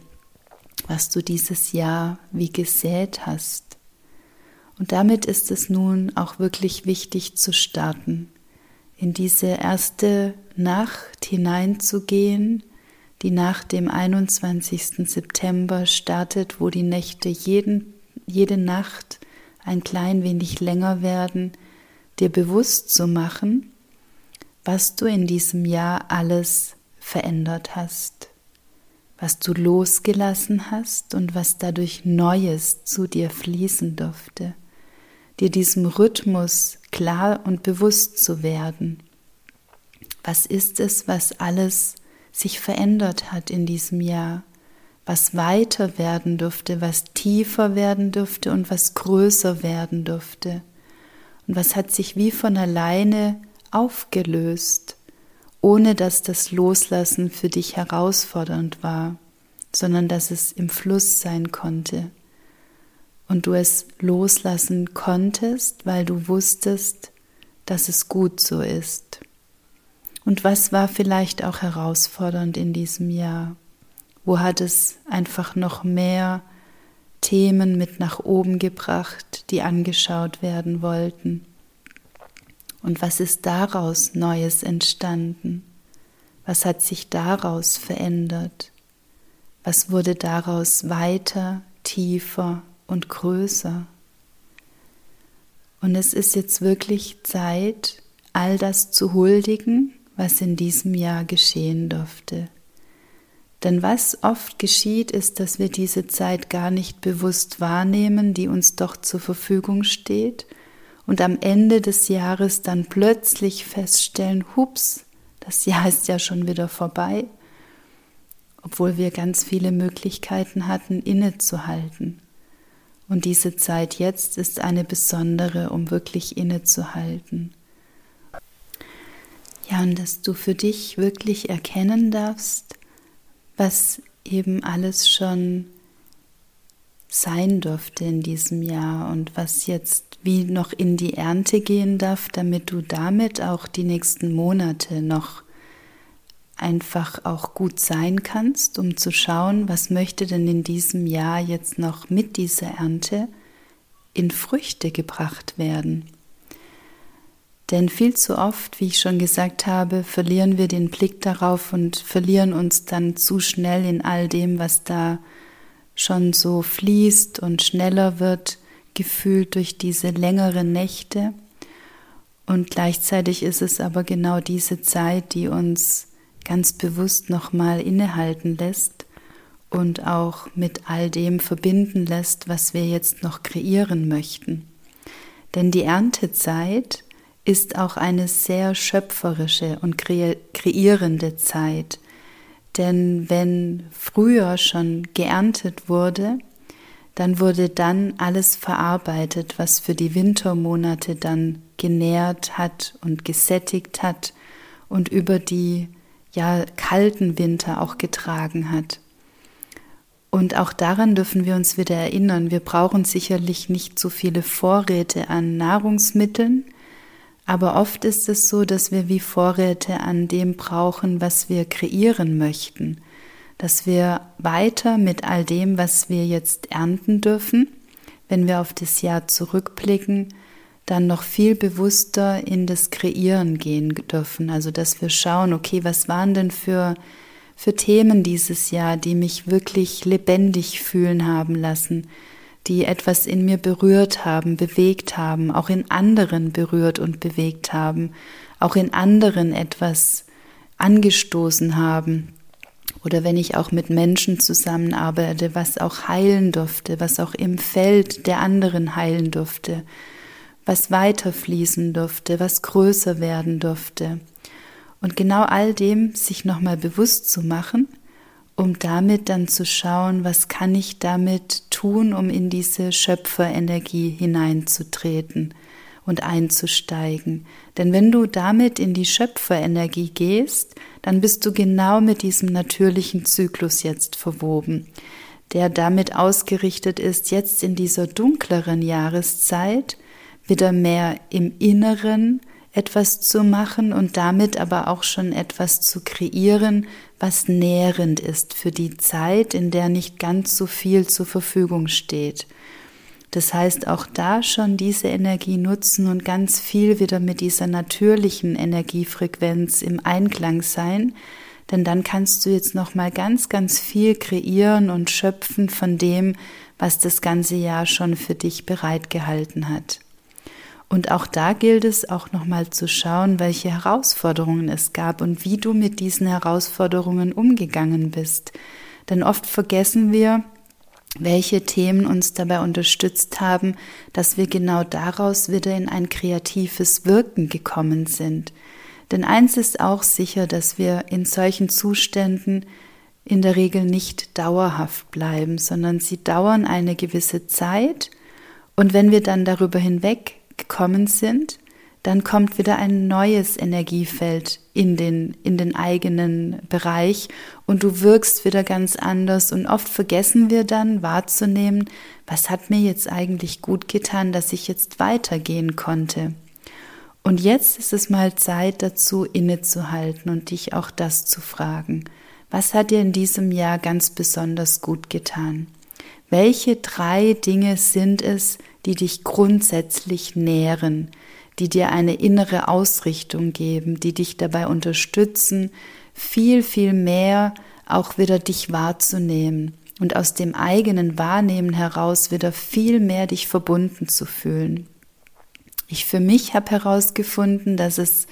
was 0.86 1.10
du 1.10 1.22
dieses 1.22 1.72
Jahr 1.72 2.18
wie 2.30 2.50
gesät 2.50 3.26
hast. 3.26 3.76
Und 4.78 4.92
damit 4.92 5.26
ist 5.26 5.50
es 5.50 5.68
nun 5.68 6.16
auch 6.16 6.38
wirklich 6.38 6.86
wichtig 6.86 7.36
zu 7.36 7.52
starten, 7.52 8.30
in 8.96 9.12
diese 9.12 9.46
erste 9.46 10.34
Nacht 10.56 11.24
hineinzugehen, 11.24 12.62
die 13.22 13.30
nach 13.30 13.64
dem 13.64 13.88
21. 13.88 15.08
September 15.08 15.86
startet, 15.86 16.60
wo 16.60 16.70
die 16.70 16.82
Nächte 16.82 17.28
jeden, 17.28 17.94
jede 18.26 18.56
Nacht 18.56 19.20
ein 19.64 19.84
klein 19.84 20.22
wenig 20.22 20.60
länger 20.60 21.02
werden, 21.02 21.52
dir 22.18 22.28
bewusst 22.28 22.92
zu 22.92 23.06
machen, 23.06 23.72
was 24.64 24.96
du 24.96 25.06
in 25.06 25.26
diesem 25.26 25.64
Jahr 25.64 26.10
alles 26.10 26.76
verändert 26.98 27.74
hast, 27.74 28.28
was 29.18 29.38
du 29.38 29.52
losgelassen 29.52 30.70
hast 30.70 31.14
und 31.14 31.34
was 31.34 31.58
dadurch 31.58 32.04
Neues 32.04 32.84
zu 32.84 33.06
dir 33.06 33.30
fließen 33.30 33.96
durfte, 33.96 34.54
dir 35.40 35.50
diesem 35.50 35.86
Rhythmus 35.86 36.78
klar 36.90 37.40
und 37.44 37.62
bewusst 37.62 38.22
zu 38.22 38.42
werden. 38.42 39.02
Was 40.24 40.46
ist 40.46 40.78
es, 40.78 41.08
was 41.08 41.40
alles 41.40 41.96
sich 42.30 42.60
verändert 42.60 43.32
hat 43.32 43.50
in 43.50 43.66
diesem 43.66 44.00
Jahr, 44.00 44.44
was 45.04 45.34
weiter 45.34 45.98
werden 45.98 46.38
durfte, 46.38 46.80
was 46.80 47.04
tiefer 47.14 47.74
werden 47.74 48.12
durfte 48.12 48.52
und 48.52 48.70
was 48.70 48.94
größer 48.94 49.64
werden 49.64 50.04
durfte? 50.04 50.62
Und 51.48 51.56
was 51.56 51.74
hat 51.74 51.90
sich 51.90 52.14
wie 52.14 52.30
von 52.30 52.56
alleine 52.56 53.42
aufgelöst, 53.72 54.96
ohne 55.60 55.94
dass 55.94 56.22
das 56.22 56.52
Loslassen 56.52 57.30
für 57.30 57.48
dich 57.48 57.76
herausfordernd 57.76 58.82
war, 58.82 59.16
sondern 59.74 60.08
dass 60.08 60.30
es 60.30 60.52
im 60.52 60.68
Fluss 60.68 61.20
sein 61.20 61.50
konnte 61.50 62.10
und 63.28 63.46
du 63.46 63.54
es 63.54 63.86
loslassen 63.98 64.92
konntest, 64.92 65.86
weil 65.86 66.04
du 66.04 66.28
wusstest, 66.28 67.12
dass 67.66 67.88
es 67.88 68.08
gut 68.08 68.40
so 68.40 68.60
ist. 68.60 69.20
Und 70.24 70.44
was 70.44 70.72
war 70.72 70.88
vielleicht 70.88 71.42
auch 71.42 71.62
herausfordernd 71.62 72.56
in 72.56 72.72
diesem 72.72 73.10
Jahr? 73.10 73.56
Wo 74.24 74.38
hat 74.38 74.60
es 74.60 74.98
einfach 75.08 75.56
noch 75.56 75.82
mehr 75.82 76.42
Themen 77.20 77.78
mit 77.78 77.98
nach 77.98 78.20
oben 78.20 78.58
gebracht, 78.58 79.50
die 79.50 79.62
angeschaut 79.62 80.42
werden 80.42 80.82
wollten? 80.82 81.46
Und 82.82 83.00
was 83.00 83.20
ist 83.20 83.46
daraus 83.46 84.14
Neues 84.14 84.62
entstanden? 84.62 85.62
Was 86.44 86.64
hat 86.64 86.82
sich 86.82 87.08
daraus 87.08 87.76
verändert? 87.78 88.72
Was 89.62 89.90
wurde 89.90 90.16
daraus 90.16 90.88
weiter, 90.88 91.62
tiefer 91.84 92.62
und 92.88 93.08
größer? 93.08 93.86
Und 95.80 95.94
es 95.94 96.12
ist 96.12 96.34
jetzt 96.34 96.60
wirklich 96.60 97.22
Zeit, 97.22 98.02
all 98.32 98.58
das 98.58 98.90
zu 98.90 99.12
huldigen, 99.12 99.92
was 100.16 100.40
in 100.40 100.56
diesem 100.56 100.94
Jahr 100.94 101.24
geschehen 101.24 101.88
durfte. 101.88 102.48
Denn 103.62 103.82
was 103.82 104.18
oft 104.24 104.58
geschieht, 104.58 105.12
ist, 105.12 105.38
dass 105.38 105.60
wir 105.60 105.68
diese 105.68 106.08
Zeit 106.08 106.50
gar 106.50 106.72
nicht 106.72 107.00
bewusst 107.00 107.60
wahrnehmen, 107.60 108.34
die 108.34 108.48
uns 108.48 108.74
doch 108.74 108.96
zur 108.96 109.20
Verfügung 109.20 109.84
steht 109.84 110.46
und 111.06 111.20
am 111.20 111.38
Ende 111.40 111.80
des 111.80 112.08
Jahres 112.08 112.62
dann 112.62 112.86
plötzlich 112.86 113.64
feststellen, 113.64 114.44
hups, 114.56 115.04
das 115.40 115.64
Jahr 115.66 115.88
ist 115.88 116.08
ja 116.08 116.18
schon 116.18 116.46
wieder 116.46 116.68
vorbei, 116.68 117.24
obwohl 118.62 118.96
wir 118.96 119.10
ganz 119.10 119.42
viele 119.42 119.72
Möglichkeiten 119.72 120.68
hatten, 120.68 121.00
innezuhalten. 121.00 122.20
Und 123.08 123.24
diese 123.24 123.56
Zeit 123.56 123.98
jetzt 123.98 124.38
ist 124.38 124.60
eine 124.60 124.84
besondere, 124.84 125.70
um 125.70 125.90
wirklich 125.90 126.36
innezuhalten. 126.36 127.52
Ja, 129.68 129.82
und 129.82 129.98
dass 129.98 130.22
du 130.22 130.32
für 130.32 130.54
dich 130.54 130.98
wirklich 130.98 131.50
erkennen 131.50 132.10
darfst, 132.10 132.78
was 133.56 134.00
eben 134.24 134.62
alles 134.62 135.08
schon 135.08 135.66
sein 137.08 137.60
durfte 137.60 138.04
in 138.04 138.22
diesem 138.22 138.62
Jahr 138.62 139.10
und 139.10 139.36
was 139.36 139.66
jetzt 139.66 140.11
wie 140.22 140.44
noch 140.44 140.72
in 140.72 140.96
die 140.96 141.14
Ernte 141.14 141.60
gehen 141.60 141.98
darf, 141.98 142.28
damit 142.28 142.70
du 142.70 142.80
damit 142.80 143.40
auch 143.40 143.66
die 143.66 143.84
nächsten 143.84 144.32
Monate 144.32 145.02
noch 145.02 145.42
einfach 146.56 147.24
auch 147.24 147.54
gut 147.54 147.80
sein 147.80 148.22
kannst, 148.22 148.78
um 148.78 148.96
zu 148.96 149.10
schauen, 149.10 149.68
was 149.68 149.90
möchte 149.90 150.26
denn 150.26 150.46
in 150.46 150.62
diesem 150.62 151.06
Jahr 151.06 151.40
jetzt 151.40 151.78
noch 151.78 152.08
mit 152.08 152.36
dieser 152.36 152.68
Ernte 152.78 153.28
in 154.14 154.30
Früchte 154.30 154.90
gebracht 154.90 155.54
werden. 155.58 156.04
Denn 157.70 157.88
viel 157.88 158.14
zu 158.14 158.36
oft, 158.36 158.80
wie 158.80 158.88
ich 158.88 159.00
schon 159.00 159.18
gesagt 159.18 159.66
habe, 159.66 160.04
verlieren 160.04 160.58
wir 160.58 160.68
den 160.68 160.90
Blick 160.90 161.22
darauf 161.22 161.72
und 161.72 161.96
verlieren 161.96 162.52
uns 162.52 162.84
dann 162.84 163.16
zu 163.16 163.40
schnell 163.40 163.86
in 163.86 164.02
all 164.04 164.28
dem, 164.28 164.58
was 164.58 164.84
da 164.84 165.18
schon 165.94 166.32
so 166.34 166.62
fließt 166.62 167.40
und 167.40 167.62
schneller 167.62 168.20
wird, 168.20 168.58
gefühlt 168.94 169.54
durch 169.54 169.78
diese 169.78 170.10
längeren 170.10 170.72
Nächte. 170.72 171.32
Und 172.46 172.70
gleichzeitig 172.70 173.42
ist 173.42 173.62
es 173.62 173.80
aber 173.80 174.04
genau 174.04 174.40
diese 174.40 174.80
Zeit, 174.80 175.34
die 175.34 175.48
uns 175.48 176.08
ganz 176.44 176.72
bewusst 176.72 177.30
nochmal 177.30 177.80
innehalten 177.80 178.56
lässt 178.56 179.06
und 179.70 180.06
auch 180.06 180.48
mit 180.54 180.82
all 180.88 181.08
dem 181.08 181.40
verbinden 181.40 182.04
lässt, 182.04 182.48
was 182.48 182.74
wir 182.74 182.84
jetzt 182.86 183.22
noch 183.22 183.42
kreieren 183.42 184.08
möchten. 184.08 184.68
Denn 185.54 185.70
die 185.70 185.82
Erntezeit 185.82 187.04
ist 187.44 187.76
auch 187.78 187.96
eine 187.96 188.28
sehr 188.28 188.74
schöpferische 188.74 189.78
und 189.80 189.96
kreierende 189.98 191.36
Zeit. 191.36 191.98
Denn 192.76 193.28
wenn 193.28 193.84
früher 193.90 194.56
schon 194.56 195.08
geerntet 195.14 195.88
wurde, 195.88 196.38
dann 197.14 197.40
wurde 197.40 197.68
dann 197.68 198.14
alles 198.18 198.56
verarbeitet, 198.56 199.58
was 199.58 199.80
für 199.80 199.94
die 199.94 200.14
Wintermonate 200.14 201.14
dann 201.14 201.60
genährt 201.76 202.56
hat 202.56 202.94
und 203.02 203.24
gesättigt 203.24 204.02
hat 204.02 204.32
und 204.88 205.08
über 205.08 205.38
die 205.38 205.88
ja 206.34 206.64
kalten 206.76 207.38
Winter 207.38 207.82
auch 207.82 207.98
getragen 207.98 208.70
hat. 208.70 209.00
Und 210.30 210.56
auch 210.56 210.72
daran 210.72 211.14
dürfen 211.14 211.44
wir 211.44 211.56
uns 211.56 211.76
wieder 211.76 211.94
erinnern. 211.94 212.50
Wir 212.50 212.60
brauchen 212.60 213.04
sicherlich 213.04 213.68
nicht 213.68 213.98
so 213.98 214.08
viele 214.08 214.42
Vorräte 214.42 215.28
an 215.28 215.58
Nahrungsmitteln, 215.58 216.64
aber 217.44 217.76
oft 217.76 218.06
ist 218.06 218.30
es 218.30 218.48
so, 218.48 218.64
dass 218.64 218.92
wir 218.92 219.08
wie 219.08 219.20
Vorräte 219.20 220.00
an 220.00 220.28
dem 220.28 220.56
brauchen, 220.56 221.20
was 221.20 221.50
wir 221.50 221.66
kreieren 221.66 222.38
möchten, 222.38 223.02
dass 223.62 223.86
wir 223.86 224.22
weiter 224.38 224.98
mit 224.98 225.22
all 225.22 225.44
dem, 225.44 225.78
was 225.78 226.08
wir 226.08 226.26
jetzt 226.26 226.72
ernten 226.72 227.20
dürfen, 227.20 227.68
wenn 228.28 228.48
wir 228.48 228.60
auf 228.60 228.72
das 228.72 229.02
Jahr 229.02 229.28
zurückblicken, 229.28 230.34
dann 230.84 231.06
noch 231.06 231.22
viel 231.22 231.54
bewusster 231.54 232.44
in 232.44 232.66
das 232.66 232.90
Kreieren 232.90 233.58
gehen 233.58 233.94
dürfen. 234.10 234.50
Also 234.50 234.72
dass 234.72 235.00
wir 235.00 235.10
schauen, 235.10 235.52
okay, 235.52 235.84
was 235.84 236.08
waren 236.08 236.34
denn 236.34 236.50
für, 236.50 236.94
für 237.54 237.76
Themen 237.76 238.24
dieses 238.24 238.72
Jahr, 238.72 238.96
die 238.96 239.14
mich 239.14 239.46
wirklich 239.46 240.04
lebendig 240.04 240.82
fühlen 240.82 241.28
haben 241.28 241.54
lassen, 241.54 242.08
die 242.66 242.84
etwas 242.84 243.28
in 243.28 243.44
mir 243.44 243.58
berührt 243.58 244.24
haben, 244.24 244.56
bewegt 244.56 245.16
haben, 245.16 245.52
auch 245.52 245.68
in 245.68 245.88
anderen 245.88 246.50
berührt 246.50 246.98
und 246.98 247.20
bewegt 247.20 247.72
haben, 247.72 248.10
auch 248.58 248.74
in 248.74 248.92
anderen 248.92 249.52
etwas 249.52 250.24
angestoßen 250.78 251.76
haben. 251.76 252.34
Oder 253.04 253.24
wenn 253.24 253.36
ich 253.36 253.56
auch 253.56 253.72
mit 253.72 253.90
Menschen 253.90 254.38
zusammenarbeite, 254.38 255.54
was 255.54 255.78
auch 255.78 256.08
heilen 256.08 256.52
durfte, 256.52 257.00
was 257.00 257.18
auch 257.18 257.34
im 257.34 257.58
Feld 257.58 258.26
der 258.26 258.38
anderen 258.38 258.94
heilen 258.94 259.30
durfte, 259.30 259.82
was 260.64 260.90
weiterfließen 260.90 261.92
durfte, 261.92 262.38
was 262.38 262.62
größer 262.62 263.18
werden 263.18 263.58
durfte. 263.58 264.20
Und 265.00 265.16
genau 265.16 265.42
all 265.42 265.74
dem 265.74 266.14
sich 266.14 266.44
nochmal 266.44 266.76
bewusst 266.76 267.30
zu 267.30 267.42
machen– 267.42 267.88
um 268.54 268.78
damit 268.78 269.28
dann 269.28 269.48
zu 269.48 269.64
schauen, 269.64 270.24
was 270.24 270.48
kann 270.48 270.74
ich 270.74 270.98
damit 270.98 271.70
tun, 271.70 272.12
um 272.12 272.28
in 272.30 272.50
diese 272.50 272.92
Schöpferenergie 272.92 274.10
hineinzutreten 274.10 275.54
und 276.04 276.22
einzusteigen. 276.22 277.46
Denn 277.76 277.92
wenn 277.92 278.10
du 278.10 278.26
damit 278.26 278.78
in 278.78 278.94
die 278.94 279.04
Schöpferenergie 279.04 280.10
gehst, 280.10 280.74
dann 281.02 281.20
bist 281.20 281.44
du 281.46 281.52
genau 281.52 282.00
mit 282.00 282.22
diesem 282.22 282.48
natürlichen 282.48 283.24
Zyklus 283.24 283.82
jetzt 283.82 284.16
verwoben, 284.16 284.88
der 285.52 285.68
damit 285.68 286.16
ausgerichtet 286.16 286.98
ist, 286.98 287.30
jetzt 287.30 287.62
in 287.62 287.74
dieser 287.74 288.06
dunkleren 288.06 288.82
Jahreszeit 288.82 289.96
wieder 290.46 290.72
mehr 290.72 291.20
im 291.30 291.54
Inneren 291.58 292.40
etwas 292.72 293.20
zu 293.20 293.44
machen 293.44 293.92
und 293.92 294.16
damit 294.16 294.58
aber 294.58 294.88
auch 294.88 295.02
schon 295.02 295.32
etwas 295.32 295.82
zu 295.82 296.00
kreieren, 296.00 296.86
was 297.18 297.46
nährend 297.46 298.18
ist 298.18 298.54
für 298.54 298.70
die 298.70 298.96
Zeit, 298.96 299.54
in 299.54 299.70
der 299.70 299.88
nicht 299.88 300.18
ganz 300.18 300.56
so 300.56 300.66
viel 300.66 301.06
zur 301.06 301.26
Verfügung 301.26 301.86
steht. 301.88 302.46
Das 303.32 303.54
heißt, 303.54 303.88
auch 303.88 304.06
da 304.06 304.42
schon 304.42 304.76
diese 304.76 305.08
Energie 305.08 305.56
nutzen 305.56 306.06
und 306.06 306.24
ganz 306.24 306.60
viel 306.60 307.00
wieder 307.00 307.18
mit 307.18 307.40
dieser 307.40 307.66
natürlichen 307.66 308.56
Energiefrequenz 308.56 309.80
im 309.80 310.04
Einklang 310.04 310.60
sein, 310.60 311.14
denn 311.70 311.82
dann 311.82 312.04
kannst 312.04 312.44
du 312.44 312.50
jetzt 312.50 312.74
noch 312.74 312.94
mal 312.94 313.10
ganz 313.10 313.48
ganz 313.48 313.80
viel 313.80 314.14
kreieren 314.16 314.90
und 314.90 315.10
schöpfen 315.10 315.70
von 315.70 315.96
dem, 315.96 316.36
was 316.78 316.98
das 316.98 317.22
ganze 317.22 317.54
Jahr 317.54 317.86
schon 317.86 318.16
für 318.16 318.34
dich 318.34 318.66
bereitgehalten 318.66 319.70
hat. 319.70 320.00
Und 320.90 321.10
auch 321.10 321.26
da 321.26 321.54
gilt 321.54 321.86
es 321.86 322.10
auch 322.10 322.32
nochmal 322.32 322.68
zu 322.68 322.86
schauen, 322.86 323.40
welche 323.40 323.70
Herausforderungen 323.70 324.68
es 324.68 324.92
gab 324.92 325.22
und 325.22 325.46
wie 325.46 325.56
du 325.56 325.72
mit 325.72 326.00
diesen 326.00 326.26
Herausforderungen 326.26 327.32
umgegangen 327.32 328.10
bist. 328.10 328.52
Denn 329.08 329.22
oft 329.22 329.46
vergessen 329.46 330.12
wir, 330.12 330.44
welche 331.18 331.62
Themen 331.62 332.06
uns 332.06 332.32
dabei 332.32 332.60
unterstützt 332.60 333.40
haben, 333.40 333.76
dass 334.12 334.36
wir 334.36 334.46
genau 334.46 334.84
daraus 334.84 335.50
wieder 335.50 335.76
in 335.76 335.88
ein 335.88 336.08
kreatives 336.08 337.04
Wirken 337.04 337.48
gekommen 337.48 338.06
sind. 338.06 338.52
Denn 339.10 339.24
eins 339.24 339.56
ist 339.56 339.80
auch 339.80 340.02
sicher, 340.02 340.46
dass 340.46 340.78
wir 340.78 341.04
in 341.10 341.24
solchen 341.24 341.68
Zuständen 341.68 342.64
in 343.24 343.42
der 343.42 343.56
Regel 343.56 343.84
nicht 343.84 344.38
dauerhaft 344.38 345.10
bleiben, 345.10 345.58
sondern 345.58 346.00
sie 346.00 346.22
dauern 346.24 346.64
eine 346.64 346.96
gewisse 346.96 347.46
Zeit 347.46 348.10
und 348.74 348.92
wenn 348.94 349.10
wir 349.10 349.22
dann 349.22 349.44
darüber 349.44 349.78
hinweg 349.78 350.36
gekommen 350.56 351.06
sind, 351.06 351.58
dann 352.02 352.24
kommt 352.24 352.58
wieder 352.58 352.76
ein 352.76 353.06
neues 353.06 353.56
Energiefeld 353.56 354.58
in 354.74 354.96
den, 354.96 355.36
in 355.44 355.56
den 355.56 355.76
eigenen 355.76 356.60
Bereich 356.68 357.28
und 357.64 357.84
du 357.84 358.00
wirkst 358.00 358.44
wieder 358.44 358.64
ganz 358.64 358.96
anders 358.96 359.52
und 359.52 359.66
oft 359.66 359.88
vergessen 359.88 360.50
wir 360.50 360.64
dann 360.64 361.02
wahrzunehmen, 361.02 361.88
was 362.26 362.50
hat 362.50 362.70
mir 362.70 362.80
jetzt 362.80 363.10
eigentlich 363.10 363.62
gut 363.62 363.86
getan, 363.86 364.32
dass 364.32 364.52
ich 364.52 364.66
jetzt 364.66 364.98
weitergehen 364.98 365.76
konnte. 365.76 366.34
Und 367.22 367.40
jetzt 367.40 367.78
ist 367.78 367.92
es 367.92 368.10
mal 368.10 368.34
Zeit 368.34 368.82
dazu, 368.82 369.24
innezuhalten 369.24 370.30
und 370.30 370.50
dich 370.50 370.72
auch 370.72 370.90
das 370.90 371.24
zu 371.24 371.40
fragen. 371.40 372.04
Was 372.50 372.74
hat 372.74 372.90
dir 372.90 373.00
in 373.00 373.12
diesem 373.12 373.52
Jahr 373.52 373.78
ganz 373.78 374.10
besonders 374.10 374.80
gut 374.80 375.08
getan? 375.08 375.68
Welche 376.30 376.76
drei 376.76 377.34
Dinge 377.34 377.76
sind 377.76 378.22
es, 378.22 378.58
die 378.86 378.96
dich 378.96 379.22
grundsätzlich 379.22 380.34
nähren, 380.34 381.10
die 381.58 381.68
dir 381.68 381.90
eine 381.90 382.14
innere 382.14 382.68
Ausrichtung 382.68 383.52
geben, 383.52 384.00
die 384.00 384.14
dich 384.14 384.36
dabei 384.36 384.66
unterstützen, 384.66 385.70
viel, 386.14 386.62
viel 386.62 386.92
mehr 386.92 387.54
auch 387.86 388.18
wieder 388.18 388.38
dich 388.38 388.72
wahrzunehmen 388.72 389.74
und 390.00 390.16
aus 390.16 390.34
dem 390.34 390.54
eigenen 390.54 391.18
Wahrnehmen 391.18 391.74
heraus 391.74 392.30
wieder 392.30 392.52
viel 392.52 393.00
mehr 393.00 393.26
dich 393.26 393.46
verbunden 393.46 394.08
zu 394.08 394.24
fühlen. 394.24 394.88
Ich 395.88 396.06
für 396.06 396.20
mich 396.20 396.54
habe 396.54 396.70
herausgefunden, 396.70 397.76
dass 397.76 397.98
es 397.98 398.26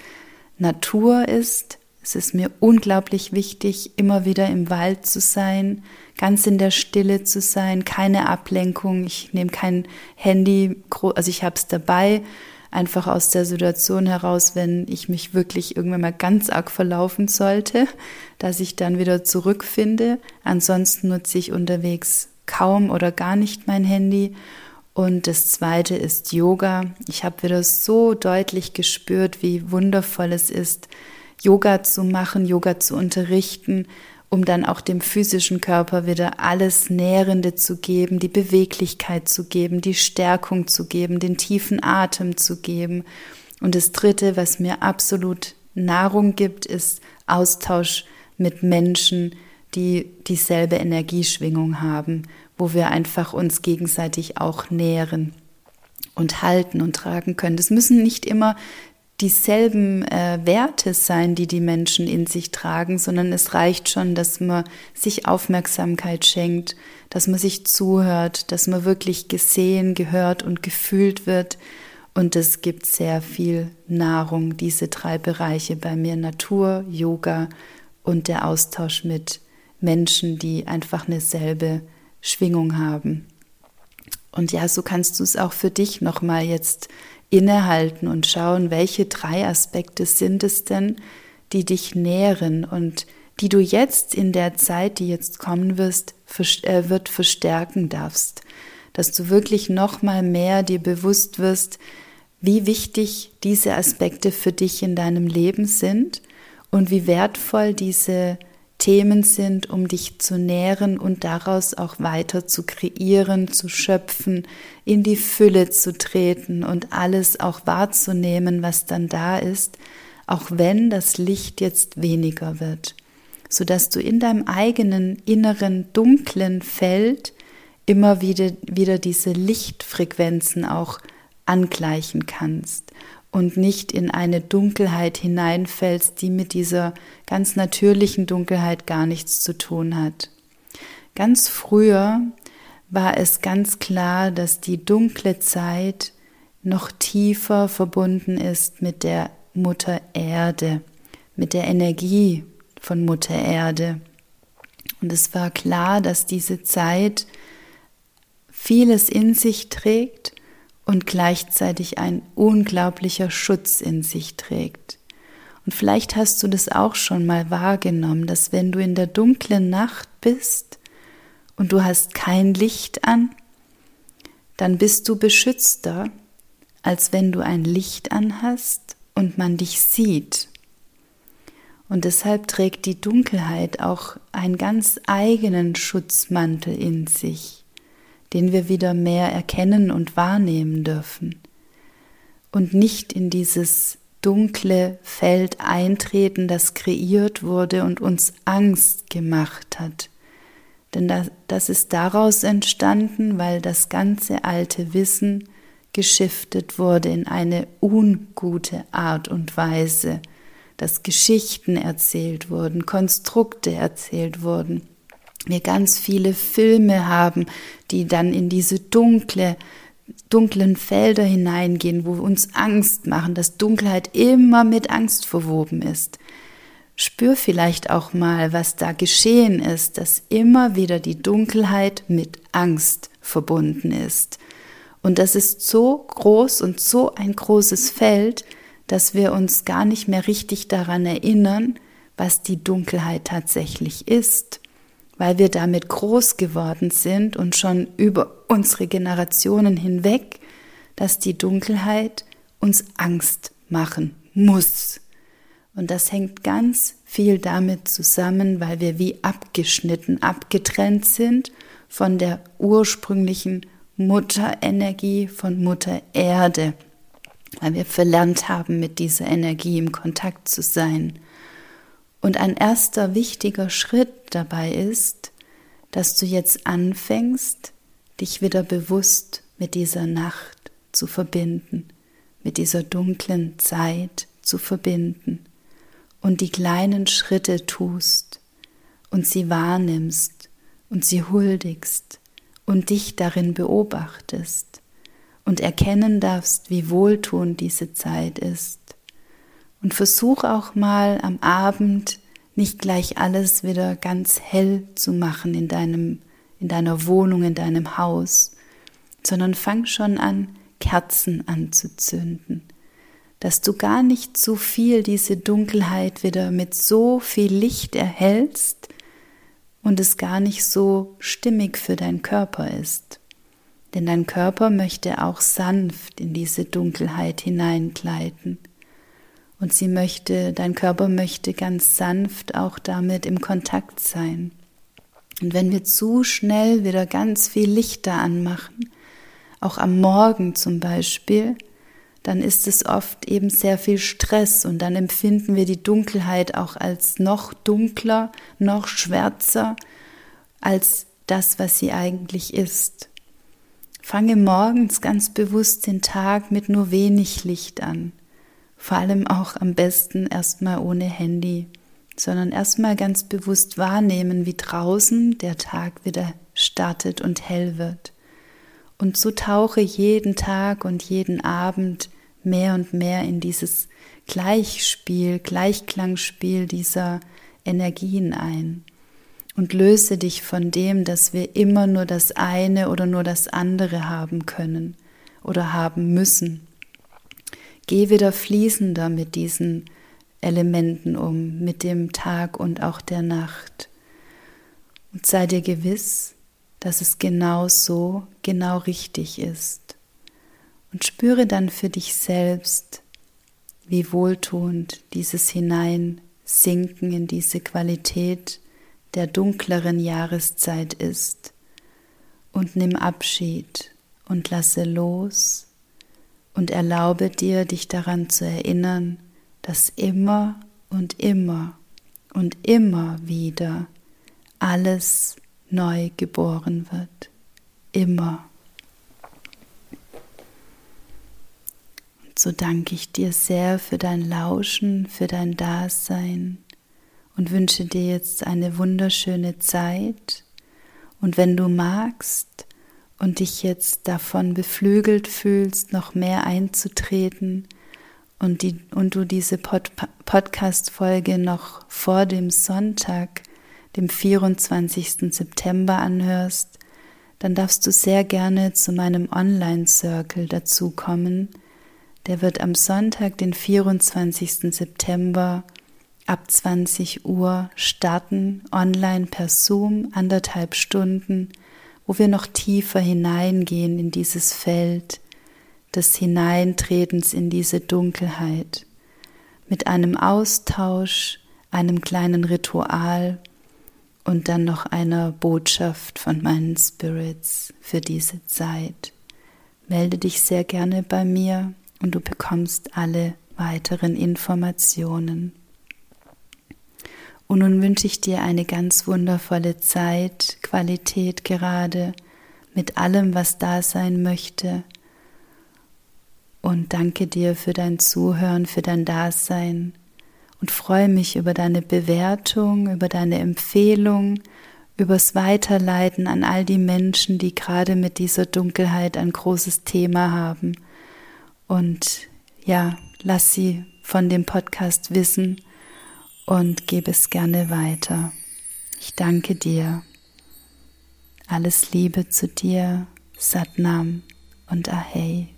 Natur 0.59 1.29
ist. 1.29 1.79
Es 2.03 2.15
ist 2.15 2.35
mir 2.35 2.51
unglaublich 2.61 3.33
wichtig, 3.33 3.99
immer 3.99 4.25
wieder 4.25 4.49
im 4.49 4.71
Wald 4.71 5.05
zu 5.05 5.21
sein, 5.21 5.83
ganz 6.17 6.47
in 6.47 6.57
der 6.57 6.71
Stille 6.71 7.25
zu 7.25 7.43
sein, 7.43 7.85
keine 7.85 8.29
Ablenkung. 8.31 9.05
Ich 9.05 9.35
nehme 9.35 9.51
kein 9.51 9.87
Handy, 10.17 10.83
also 10.91 11.29
ich 11.29 11.45
habe 11.45 11.57
es 11.57 11.67
dabei, 11.67 12.23
einfach 12.71 13.07
aus 13.07 13.31
der 13.31 13.45
Situation 13.45 14.07
heraus, 14.07 14.55
wenn 14.55 14.87
ich 14.89 15.09
mich 15.09 15.35
wirklich 15.35 15.77
irgendwann 15.77 16.03
mal 16.03 16.13
ganz 16.13 16.51
arg 16.51 16.71
verlaufen 16.71 17.29
sollte, 17.29 17.87
dass 18.39 18.61
ich 18.61 18.77
dann 18.77 18.99
wieder 18.99 19.25
zurückfinde. 19.25 20.19
Ansonsten 20.45 21.09
nutze 21.09 21.39
ich 21.39 21.53
unterwegs 21.53 22.29
kaum 22.47 22.91
oder 22.91 23.13
gar 23.13 23.37
nicht 23.37 23.67
mein 23.67 23.85
Handy. 23.85 24.35
Und 24.93 25.27
das 25.27 25.51
zweite 25.51 25.97
ist 25.97 26.33
Yoga. 26.33 26.83
Ich 27.09 27.25
habe 27.25 27.43
wieder 27.43 27.63
so 27.63 28.15
deutlich 28.15 28.73
gespürt, 28.73 29.43
wie 29.43 29.71
wundervoll 29.71 30.33
es 30.33 30.51
ist, 30.51 30.89
Yoga 31.43 31.83
zu 31.83 32.05
machen, 32.05 32.45
Yoga 32.45 32.79
zu 32.81 32.97
unterrichten, 32.97 33.87
um 34.31 34.45
dann 34.45 34.65
auch 34.65 34.81
dem 34.81 35.01
physischen 35.01 35.61
Körper 35.61 36.07
wieder 36.07 36.39
alles 36.39 36.89
Nährende 36.89 37.57
zu 37.57 37.77
geben, 37.77 38.21
die 38.21 38.29
Beweglichkeit 38.29 39.29
zu 39.29 39.45
geben, 39.49 39.81
die 39.81 39.95
Stärkung 39.95 40.69
zu 40.69 40.87
geben, 40.87 41.19
den 41.19 41.37
tiefen 41.37 41.83
Atem 41.83 42.37
zu 42.37 42.61
geben. 42.61 43.05
Und 43.61 43.75
das 43.75 43.91
Dritte, 43.91 44.37
was 44.37 44.61
mir 44.61 44.83
absolut 44.83 45.57
Nahrung 45.75 46.37
gibt, 46.37 46.65
ist 46.65 47.01
Austausch 47.27 48.05
mit 48.39 48.63
Menschen, 48.63 49.35
die 49.75 50.11
dieselbe 50.27 50.77
Energieschwingung 50.77 51.81
haben, 51.81 52.23
wo 52.57 52.73
wir 52.73 52.89
einfach 52.91 53.33
uns 53.33 53.63
gegenseitig 53.63 54.39
auch 54.39 54.71
nähren 54.71 55.35
und 56.15 56.43
halten 56.43 56.83
und 56.83 56.95
tragen 56.95 57.37
können. 57.37 57.57
Das 57.57 57.71
müssen 57.71 58.03
nicht 58.03 58.27
immer 58.27 58.57
dieselben 59.21 60.03
äh, 60.05 60.41
Werte 60.45 60.95
sein, 60.95 61.35
die 61.35 61.47
die 61.47 61.61
Menschen 61.61 62.07
in 62.07 62.27
sich 62.27 62.51
tragen, 62.51 62.99
sondern 62.99 63.33
es 63.33 63.55
reicht 63.55 63.89
schon, 63.89 64.15
dass 64.15 64.41
man 64.41 64.65
sich 64.95 65.27
Aufmerksamkeit 65.27 66.25
schenkt, 66.25 66.77
dass 67.11 67.27
man 67.27 67.39
sich 67.39 67.67
zuhört, 67.67 68.51
dass 68.53 68.67
man 68.67 68.85
wirklich 68.85 69.29
gesehen, 69.29 69.95
gehört 69.95 70.43
und 70.43 70.63
gefühlt 70.63 71.27
wird. 71.27 71.59
Und 72.15 72.35
es 72.35 72.61
gibt 72.61 72.87
sehr 72.87 73.23
viel 73.23 73.71
Nahrung, 73.87 74.57
diese 74.57 74.89
drei 74.89 75.19
Bereiche 75.19 75.77
bei 75.77 75.97
mir, 75.97 76.17
Natur, 76.17 76.85
Yoga 76.91 77.49
und 78.03 78.29
der 78.29 78.47
Austausch 78.47 79.05
mit 79.05 79.41
Menschen, 79.81 80.39
die 80.39 80.67
einfach 80.67 81.07
eine 81.07 81.21
selbe 81.21 81.83
Schwingung 82.21 82.79
haben. 82.79 83.27
Und 84.33 84.53
ja, 84.53 84.69
so 84.69 84.83
kannst 84.83 85.19
du 85.19 85.25
es 85.25 85.37
auch 85.37 85.53
für 85.53 85.71
dich 85.71 86.01
nochmal 86.01 86.45
jetzt 86.45 86.89
innehalten 87.31 88.09
und 88.09 88.27
schauen, 88.27 88.71
welche 88.71 89.07
drei 89.07 89.47
Aspekte 89.47 90.05
sind 90.05 90.43
es 90.43 90.65
denn, 90.65 90.97
die 91.53 91.65
dich 91.65 91.95
nähren 91.95 92.65
und 92.65 93.07
die 93.41 93.49
du 93.49 93.59
jetzt 93.59 94.15
in 94.15 94.33
der 94.33 94.57
Zeit, 94.57 94.99
die 94.99 95.09
jetzt 95.09 95.39
kommen 95.39 95.79
wirst, 95.79 96.15
äh, 96.63 96.89
wird 96.89 97.09
verstärken 97.09 97.89
darfst, 97.89 98.43
dass 98.93 99.13
du 99.13 99.31
wirklich 99.31 99.69
noch 99.69 100.03
mal 100.03 100.23
mehr 100.23 100.63
dir 100.63 100.79
bewusst 100.79 101.39
wirst, 101.39 101.79
wie 102.41 102.67
wichtig 102.67 103.33
diese 103.45 103.75
Aspekte 103.75 104.33
für 104.33 104.53
dich 104.53 104.83
in 104.83 104.97
deinem 104.97 105.27
Leben 105.27 105.67
sind 105.67 106.23
und 106.71 106.91
wie 106.91 107.07
wertvoll 107.07 107.75
diese 107.75 108.39
Themen 108.81 109.23
sind, 109.23 109.71
um 109.71 109.87
dich 109.87 110.19
zu 110.19 110.39
nähren 110.39 110.99
und 110.99 111.23
daraus 111.23 111.75
auch 111.75 112.01
weiter 112.01 112.47
zu 112.47 112.65
kreieren, 112.65 113.53
zu 113.53 113.69
schöpfen, 113.69 114.49
in 114.85 115.05
die 115.05 115.17
Fülle 115.17 115.71
zu 115.71 115.93
treten 115.93 116.65
und 116.65 116.93
alles 116.93 117.39
auch 117.39 117.67
wahrzunehmen, 117.67 118.63
was 118.63 118.87
dann 118.87 119.07
da 119.07 119.39
ist, 119.39 119.79
auch 120.27 120.47
wenn 120.51 120.91
das 120.91 121.19
Licht 121.19 121.61
jetzt 121.61 122.01
weniger 122.01 122.59
wird, 122.59 122.97
sodass 123.49 123.91
du 123.91 124.01
in 124.01 124.19
deinem 124.19 124.45
eigenen 124.49 125.17
inneren 125.27 125.93
dunklen 125.93 126.63
Feld 126.63 127.35
immer 127.85 128.23
wieder, 128.23 128.51
wieder 128.63 128.99
diese 128.99 129.33
Lichtfrequenzen 129.33 130.65
auch 130.65 131.01
angleichen 131.45 132.27
kannst 132.27 132.93
und 133.33 133.57
nicht 133.57 133.93
in 133.93 134.11
eine 134.11 134.41
Dunkelheit 134.41 135.19
hineinfällst, 135.19 136.21
die 136.21 136.31
mit 136.31 136.53
dieser 136.53 136.95
ganz 137.27 137.57
natürlichen 137.57 138.27
Dunkelheit 138.27 138.87
gar 138.87 139.07
nichts 139.07 139.41
zu 139.41 139.57
tun 139.57 139.97
hat. 139.97 140.31
Ganz 141.15 141.49
früher 141.49 142.21
war 142.89 143.17
es 143.19 143.41
ganz 143.41 143.79
klar, 143.79 144.31
dass 144.31 144.61
die 144.61 144.85
dunkle 144.85 145.39
Zeit 145.39 146.13
noch 146.63 146.91
tiefer 146.91 147.69
verbunden 147.69 148.37
ist 148.37 148.83
mit 148.83 149.05
der 149.05 149.31
Mutter 149.55 150.01
Erde, 150.13 150.83
mit 151.37 151.55
der 151.55 151.65
Energie 151.65 152.45
von 152.81 153.05
Mutter 153.05 153.35
Erde. 153.35 154.01
Und 155.01 155.13
es 155.13 155.35
war 155.35 155.51
klar, 155.51 156.01
dass 156.01 156.27
diese 156.27 156.63
Zeit 156.63 157.27
vieles 158.51 159.09
in 159.09 159.35
sich 159.35 159.69
trägt 159.69 160.33
und 160.85 161.07
gleichzeitig 161.07 161.99
ein 161.99 162.23
unglaublicher 162.35 163.31
Schutz 163.31 163.81
in 163.81 164.03
sich 164.03 164.37
trägt. 164.37 164.99
Und 165.67 165.73
vielleicht 165.73 166.17
hast 166.17 166.43
du 166.43 166.49
das 166.49 166.69
auch 166.69 166.95
schon 166.95 167.27
mal 167.27 167.51
wahrgenommen, 167.51 168.27
dass 168.27 168.53
wenn 168.53 168.73
du 168.73 168.81
in 168.81 168.95
der 168.95 169.07
dunklen 169.07 169.71
Nacht 169.71 170.09
bist 170.21 170.79
und 171.57 171.73
du 171.73 171.85
hast 171.85 172.15
kein 172.15 172.55
Licht 172.55 173.05
an, 173.05 173.31
dann 174.57 174.79
bist 174.79 175.09
du 175.09 175.17
beschützter, 175.17 176.11
als 176.83 177.13
wenn 177.13 177.33
du 177.33 177.41
ein 177.41 177.65
Licht 177.65 178.13
anhast 178.13 178.97
und 179.15 179.39
man 179.39 179.57
dich 179.57 179.81
sieht. 179.81 180.49
Und 181.89 182.05
deshalb 182.05 182.47
trägt 182.47 182.87
die 182.87 183.01
Dunkelheit 183.01 183.81
auch 183.81 184.17
einen 184.33 184.57
ganz 184.57 184.99
eigenen 185.07 185.75
Schutzmantel 185.75 186.75
in 186.75 187.07
sich 187.07 187.65
den 188.33 188.53
wir 188.53 188.69
wieder 188.69 188.95
mehr 188.95 189.33
erkennen 189.33 189.91
und 189.91 190.17
wahrnehmen 190.17 190.85
dürfen 190.85 191.41
und 192.53 192.75
nicht 192.75 193.13
in 193.13 193.31
dieses 193.31 193.99
dunkle 194.23 194.99
Feld 195.03 195.57
eintreten, 195.61 196.47
das 196.47 196.75
kreiert 196.75 197.43
wurde 197.43 197.85
und 197.85 198.01
uns 198.01 198.35
Angst 198.45 199.09
gemacht 199.11 199.81
hat. 199.81 200.11
Denn 200.95 201.09
das, 201.09 201.31
das 201.47 201.69
ist 201.69 201.93
daraus 201.93 202.43
entstanden, 202.43 203.39
weil 203.39 203.61
das 203.61 203.89
ganze 203.89 204.45
alte 204.45 204.93
Wissen 204.93 205.49
geschiftet 205.93 206.79
wurde 206.79 207.09
in 207.09 207.27
eine 207.27 207.67
ungute 207.81 208.85
Art 208.91 209.29
und 209.29 209.57
Weise, 209.57 210.21
dass 210.77 211.03
Geschichten 211.03 211.77
erzählt 211.77 212.51
wurden, 212.51 212.87
Konstrukte 212.87 213.73
erzählt 213.73 214.43
wurden, 214.43 214.83
wir 215.47 215.61
ganz 215.61 215.99
viele 215.99 216.35
Filme 216.35 217.07
haben, 217.07 217.47
die 217.91 218.07
dann 218.07 218.33
in 218.33 218.49
diese 218.49 218.79
dunkle, 218.79 219.57
dunklen 220.29 220.77
Felder 220.77 221.25
hineingehen, 221.25 222.05
wo 222.05 222.13
uns 222.13 222.55
Angst 222.55 223.07
machen, 223.07 223.35
dass 223.35 223.57
Dunkelheit 223.57 224.15
immer 224.15 224.65
mit 224.65 224.91
Angst 224.91 225.27
verwoben 225.27 225.83
ist. 225.83 226.19
Spür 226.97 227.35
vielleicht 227.37 227.89
auch 227.89 228.13
mal, 228.13 228.53
was 228.53 228.77
da 228.77 228.93
geschehen 228.93 229.61
ist, 229.61 229.97
dass 229.97 230.23
immer 230.29 230.77
wieder 230.77 231.01
die 231.01 231.21
Dunkelheit 231.21 232.05
mit 232.09 232.39
Angst 232.53 233.09
verbunden 233.23 233.93
ist. 233.93 234.39
Und 235.03 235.19
das 235.19 235.35
ist 235.35 235.63
so 235.63 236.07
groß 236.09 236.61
und 236.61 236.79
so 236.79 237.15
ein 237.15 237.35
großes 237.35 237.89
Feld, 237.91 238.45
dass 238.87 239.15
wir 239.15 239.33
uns 239.33 239.65
gar 239.65 239.87
nicht 239.87 240.09
mehr 240.09 240.27
richtig 240.27 240.69
daran 240.69 241.07
erinnern, 241.07 241.77
was 242.19 242.43
die 242.43 242.63
Dunkelheit 242.63 243.25
tatsächlich 243.25 244.07
ist 244.07 244.61
weil 245.21 245.37
wir 245.37 245.51
damit 245.51 245.91
groß 245.91 246.39
geworden 246.39 246.91
sind 246.91 247.37
und 247.37 247.55
schon 247.55 247.89
über 247.99 248.37
unsere 248.49 248.87
Generationen 248.87 249.77
hinweg, 249.77 250.41
dass 250.97 251.19
die 251.19 251.37
Dunkelheit 251.37 252.25
uns 252.59 252.87
Angst 252.97 253.53
machen 253.69 254.15
muss. 254.33 255.03
Und 255.75 255.91
das 255.91 256.11
hängt 256.11 256.43
ganz 256.43 256.95
viel 257.05 257.37
damit 257.37 257.87
zusammen, 257.87 258.61
weil 258.61 258.81
wir 258.81 258.99
wie 258.99 259.23
abgeschnitten, 259.23 260.23
abgetrennt 260.23 261.05
sind 261.05 261.53
von 261.87 262.17
der 262.17 262.41
ursprünglichen 262.59 263.67
Mutterenergie 263.99 265.29
von 265.29 265.63
Mutter 265.63 266.01
Erde, 266.15 266.73
weil 267.61 267.75
wir 267.75 267.85
verlernt 267.85 268.49
haben, 268.49 268.81
mit 268.81 268.99
dieser 268.99 269.27
Energie 269.27 269.77
im 269.77 269.93
Kontakt 269.93 270.49
zu 270.49 270.63
sein. 270.63 271.19
Und 272.21 272.37
ein 272.37 272.57
erster 272.57 273.15
wichtiger 273.15 273.71
Schritt 273.71 274.11
dabei 274.31 274.73
ist, 274.73 275.33
dass 275.91 276.17
du 276.17 276.27
jetzt 276.27 276.67
anfängst, 276.67 277.73
dich 278.21 278.43
wieder 278.43 278.63
bewusst 278.63 279.43
mit 279.59 279.75
dieser 279.75 280.07
Nacht 280.07 280.71
zu 280.93 281.07
verbinden, 281.07 281.89
mit 282.43 282.59
dieser 282.59 282.83
dunklen 282.83 283.59
Zeit 283.59 284.27
zu 284.43 284.59
verbinden 284.59 285.45
und 286.21 286.41
die 286.41 286.51
kleinen 286.51 287.07
Schritte 287.07 287.67
tust 287.67 288.41
und 289.11 289.27
sie 289.27 289.49
wahrnimmst 289.49 290.51
und 290.91 291.05
sie 291.05 291.23
huldigst 291.23 292.21
und 292.67 292.91
dich 292.91 293.17
darin 293.17 293.55
beobachtest 293.55 294.83
und 295.45 295.61
erkennen 295.61 296.21
darfst, 296.21 296.71
wie 296.71 296.91
wohltuend 296.91 297.61
diese 297.61 297.95
Zeit 297.95 298.39
ist 298.39 298.80
und 299.83 299.95
versuch 299.95 300.45
auch 300.45 300.75
mal 300.75 301.21
am 301.23 301.39
Abend 301.41 302.19
nicht 302.55 302.79
gleich 302.79 303.19
alles 303.19 303.63
wieder 303.63 303.97
ganz 303.97 304.41
hell 304.41 304.87
zu 304.95 305.13
machen 305.13 305.55
in 305.55 305.69
deinem, 305.69 306.21
in 306.59 306.69
deiner 306.69 307.07
Wohnung, 307.07 307.43
in 307.43 307.55
deinem 307.55 307.97
Haus, 307.97 308.57
sondern 309.27 309.55
fang 309.55 309.87
schon 309.87 310.19
an, 310.19 310.49
Kerzen 310.79 311.47
anzuzünden, 311.47 312.63
dass 313.39 313.61
du 313.61 313.75
gar 313.75 314.03
nicht 314.03 314.37
zu 314.37 314.57
viel 314.57 315.03
diese 315.03 315.37
Dunkelheit 315.37 316.23
wieder 316.23 316.51
mit 316.51 316.75
so 316.75 317.21
viel 317.21 317.53
Licht 317.53 317.95
erhältst 317.95 318.89
und 319.83 320.01
es 320.01 320.17
gar 320.17 320.41
nicht 320.41 320.65
so 320.65 321.17
stimmig 321.19 321.79
für 321.79 321.97
deinen 321.97 322.23
Körper 322.23 322.71
ist. 322.71 323.21
Denn 323.95 324.07
dein 324.07 324.27
Körper 324.27 324.71
möchte 324.71 325.23
auch 325.23 325.41
sanft 325.41 326.21
in 326.21 326.33
diese 326.33 326.65
Dunkelheit 326.65 327.41
hineingleiten. 327.41 328.59
Und 329.61 329.75
sie 329.75 329.89
möchte, 329.89 330.55
dein 330.55 330.75
Körper 330.75 331.09
möchte 331.09 331.53
ganz 331.53 331.97
sanft 331.97 332.55
auch 332.55 332.79
damit 332.79 333.27
im 333.27 333.41
Kontakt 333.41 334.01
sein. 334.01 334.53
Und 335.43 335.53
wenn 335.55 335.71
wir 335.71 335.85
zu 335.85 336.25
schnell 336.25 336.85
wieder 336.85 337.07
ganz 337.07 337.49
viel 337.49 337.71
Lichter 337.71 338.15
anmachen, 338.15 338.91
auch 339.61 339.77
am 339.77 340.01
Morgen 340.01 340.55
zum 340.55 340.81
Beispiel, 340.81 341.57
dann 342.23 342.43
ist 342.43 342.67
es 342.67 342.85
oft 342.85 343.27
eben 343.29 343.51
sehr 343.51 343.79
viel 343.79 343.99
Stress 343.99 344.65
und 344.65 344.79
dann 344.79 344.97
empfinden 344.97 345.57
wir 345.57 345.65
die 345.65 345.83
Dunkelheit 345.83 346.55
auch 346.55 346.77
als 346.77 347.19
noch 347.19 347.55
dunkler, 347.55 348.31
noch 348.59 348.89
schwärzer 348.89 349.77
als 350.61 351.07
das, 351.27 351.59
was 351.59 351.79
sie 351.79 351.93
eigentlich 351.93 352.53
ist. 352.55 353.09
Fange 354.03 354.37
morgens 354.37 355.01
ganz 355.01 355.31
bewusst 355.31 355.87
den 355.87 356.03
Tag 356.03 356.51
mit 356.51 356.69
nur 356.69 356.91
wenig 356.91 357.45
Licht 357.45 357.83
an. 357.83 358.13
Vor 358.83 358.97
allem 358.97 359.27
auch 359.27 359.57
am 359.57 359.75
besten 359.75 360.27
erstmal 360.27 360.79
ohne 360.79 361.05
Handy, 361.05 361.67
sondern 362.17 362.51
erstmal 362.51 362.97
ganz 362.97 363.25
bewusst 363.25 363.77
wahrnehmen, 363.77 364.47
wie 364.47 364.57
draußen 364.57 365.37
der 365.37 365.59
Tag 365.59 366.03
wieder 366.07 366.33
startet 366.55 367.21
und 367.21 367.47
hell 367.47 367.77
wird. 367.77 368.15
Und 368.97 369.19
so 369.19 369.33
tauche 369.33 369.83
jeden 369.83 370.35
Tag 370.35 370.87
und 370.87 371.03
jeden 371.03 371.45
Abend 371.45 372.09
mehr 372.43 372.73
und 372.75 372.95
mehr 372.95 373.23
in 373.23 373.39
dieses 373.39 373.87
Gleichspiel, 374.27 375.41
Gleichklangspiel 375.41 376.67
dieser 376.67 377.21
Energien 377.67 378.33
ein. 378.33 378.85
Und 379.57 379.75
löse 379.75 380.17
dich 380.17 380.41
von 380.41 380.71
dem, 380.71 381.05
dass 381.05 381.35
wir 381.35 381.55
immer 381.55 381.87
nur 381.87 382.07
das 382.07 382.33
eine 382.33 382.89
oder 382.89 383.05
nur 383.05 383.25
das 383.25 383.47
andere 383.47 384.09
haben 384.09 384.47
können 384.47 384.97
oder 385.43 385.75
haben 385.75 386.15
müssen. 386.15 386.67
Geh 387.91 388.09
wieder 388.09 388.31
fließender 388.31 389.09
mit 389.09 389.35
diesen 389.35 389.87
Elementen 390.41 391.17
um, 391.17 391.59
mit 391.59 391.83
dem 391.83 392.13
Tag 392.13 392.61
und 392.61 392.85
auch 392.85 393.01
der 393.01 393.21
Nacht. 393.21 393.89
Und 395.13 395.27
sei 395.27 395.49
dir 395.49 395.61
gewiss, 395.61 396.35
dass 396.79 397.01
es 397.01 397.19
genau 397.19 397.67
so, 397.67 398.29
genau 398.43 398.79
richtig 398.79 399.41
ist. 399.41 399.97
Und 400.93 401.05
spüre 401.05 401.49
dann 401.49 401.69
für 401.69 401.89
dich 401.89 402.15
selbst, 402.15 403.03
wie 403.89 404.13
wohltuend 404.13 405.03
dieses 405.13 405.49
Hineinsinken 405.49 407.13
in 407.13 407.27
diese 407.27 407.59
Qualität 407.59 408.61
der 409.15 409.27
dunkleren 409.27 409.99
Jahreszeit 409.99 410.93
ist. 410.95 411.55
Und 412.53 412.77
nimm 412.77 412.95
Abschied 412.95 413.91
und 414.27 414.49
lasse 414.49 414.85
los 414.85 415.67
und 416.61 416.71
erlaube 416.71 417.31
dir, 417.31 417.65
dich 417.65 417.89
daran 417.89 418.29
zu 418.29 418.45
erinnern, 418.45 419.17
dass 419.63 419.89
immer 419.97 420.61
und 420.91 421.19
immer 421.19 421.79
und 422.35 422.55
immer 422.69 423.17
wieder 423.23 423.87
alles 424.59 425.37
neu 425.71 426.11
geboren 426.19 426.87
wird. 426.91 427.31
Immer. 427.93 428.45
Und 432.23 432.39
so 432.39 432.53
danke 432.53 432.95
ich 432.95 433.11
dir 433.11 433.33
sehr 433.33 433.79
für 433.79 433.97
dein 433.97 434.29
Lauschen, 434.29 435.07
für 435.07 435.29
dein 435.29 435.57
Dasein 435.57 436.59
und 437.39 437.53
wünsche 437.53 437.87
dir 437.87 438.07
jetzt 438.07 438.47
eine 438.47 438.77
wunderschöne 438.77 439.59
Zeit. 439.61 440.45
Und 441.23 441.39
wenn 441.39 441.57
du 441.57 441.71
magst 441.71 442.67
und 443.21 443.39
dich 443.39 443.63
jetzt 443.63 444.09
davon 444.09 444.55
beflügelt 444.55 445.29
fühlst, 445.29 445.93
noch 445.93 446.15
mehr 446.17 446.45
einzutreten, 446.45 447.69
und, 448.41 448.63
die, 448.63 448.81
und 448.95 449.15
du 449.15 449.27
diese 449.27 449.59
Pod 449.59 449.93
Podcast-Folge 450.25 451.37
noch 451.39 451.85
vor 451.89 452.25
dem 452.25 452.51
Sonntag 452.51 453.43
dem 453.97 454.09
24. 454.09 455.35
September 455.35 455.99
anhörst, 455.99 456.79
dann 457.39 457.55
darfst 457.55 457.87
du 457.87 457.93
sehr 457.93 458.25
gerne 458.25 458.73
zu 458.73 458.93
meinem 458.93 459.29
Online-Circle 459.31 460.47
dazukommen. 460.47 461.49
Der 462.27 462.41
wird 462.41 462.61
am 462.61 462.75
Sonntag, 462.75 463.37
den 463.39 463.53
24. 463.53 464.75
September 464.75 465.65
ab 466.27 466.51
20 466.51 467.27
Uhr 467.27 467.71
starten, 467.75 468.63
online 468.73 469.27
per 469.27 469.49
Zoom, 469.49 470.11
anderthalb 470.13 470.75
Stunden, 470.75 471.49
wo 472.07 472.19
wir 472.19 472.29
noch 472.29 472.47
tiefer 472.47 473.01
hineingehen 473.01 473.99
in 473.99 474.11
dieses 474.11 474.53
Feld 474.53 475.21
des 475.95 476.17
Hineintretens 476.17 477.35
in 477.35 477.51
diese 477.51 477.81
Dunkelheit 477.81 478.87
mit 479.69 479.87
einem 479.87 480.17
Austausch, 480.17 481.41
einem 481.71 482.01
kleinen 482.01 482.45
Ritual 482.45 483.39
und 484.25 484.49
dann 484.49 484.65
noch 484.65 484.87
einer 484.87 485.33
Botschaft 485.33 486.19
von 486.19 486.43
meinen 486.43 486.77
Spirits 486.77 487.73
für 487.81 488.01
diese 488.01 488.45
Zeit. 488.47 489.13
Melde 489.89 490.19
dich 490.19 490.41
sehr 490.41 490.65
gerne 490.65 491.03
bei 491.03 491.25
mir 491.25 491.73
und 492.03 492.15
du 492.15 492.21
bekommst 492.21 492.97
alle 492.97 493.35
weiteren 493.57 494.17
Informationen. 494.17 495.53
Und 497.51 497.59
nun 497.59 497.83
wünsche 497.83 498.07
ich 498.07 498.21
dir 498.21 498.43
eine 498.43 498.65
ganz 498.65 499.09
wundervolle 499.09 499.77
Zeit, 499.77 500.59
Qualität 500.63 501.43
gerade 501.43 502.13
mit 502.77 502.97
allem, 502.97 503.35
was 503.35 503.59
da 503.59 503.83
sein 503.83 504.23
möchte. 504.23 504.85
Und 506.61 506.93
danke 506.93 507.27
dir 507.27 507.57
für 507.57 507.73
dein 507.73 507.99
Zuhören, 507.99 508.67
für 508.67 508.83
dein 508.83 509.05
Dasein 509.05 509.95
und 510.61 510.71
freue 510.71 511.09
mich 511.09 511.35
über 511.35 511.53
deine 511.53 511.83
Bewertung, 511.83 512.89
über 512.89 513.09
deine 513.09 513.41
Empfehlung, 513.41 514.39
übers 514.97 515.35
Weiterleiten 515.35 516.29
an 516.29 516.45
all 516.45 516.65
die 516.65 516.79
Menschen, 516.79 517.39
die 517.39 517.53
gerade 517.53 517.97
mit 517.97 518.19
dieser 518.19 518.47
Dunkelheit 518.47 519.17
ein 519.17 519.33
großes 519.33 519.83
Thema 519.83 520.31
haben. 520.31 520.77
Und 521.67 522.29
ja, 522.65 522.97
lass 523.25 523.53
sie 523.53 523.85
von 524.03 524.29
dem 524.29 524.45
Podcast 524.45 525.17
wissen 525.17 525.61
und 526.47 526.87
gebe 526.87 527.11
es 527.11 527.31
gerne 527.31 527.71
weiter. 527.71 528.33
Ich 529.01 529.15
danke 529.15 529.55
dir. 529.55 530.03
Alles 531.47 531.93
Liebe 531.93 532.29
zu 532.29 532.49
dir, 532.49 533.07
Satnam 533.39 534.23
und 534.69 534.89
Ahei. 534.89 535.49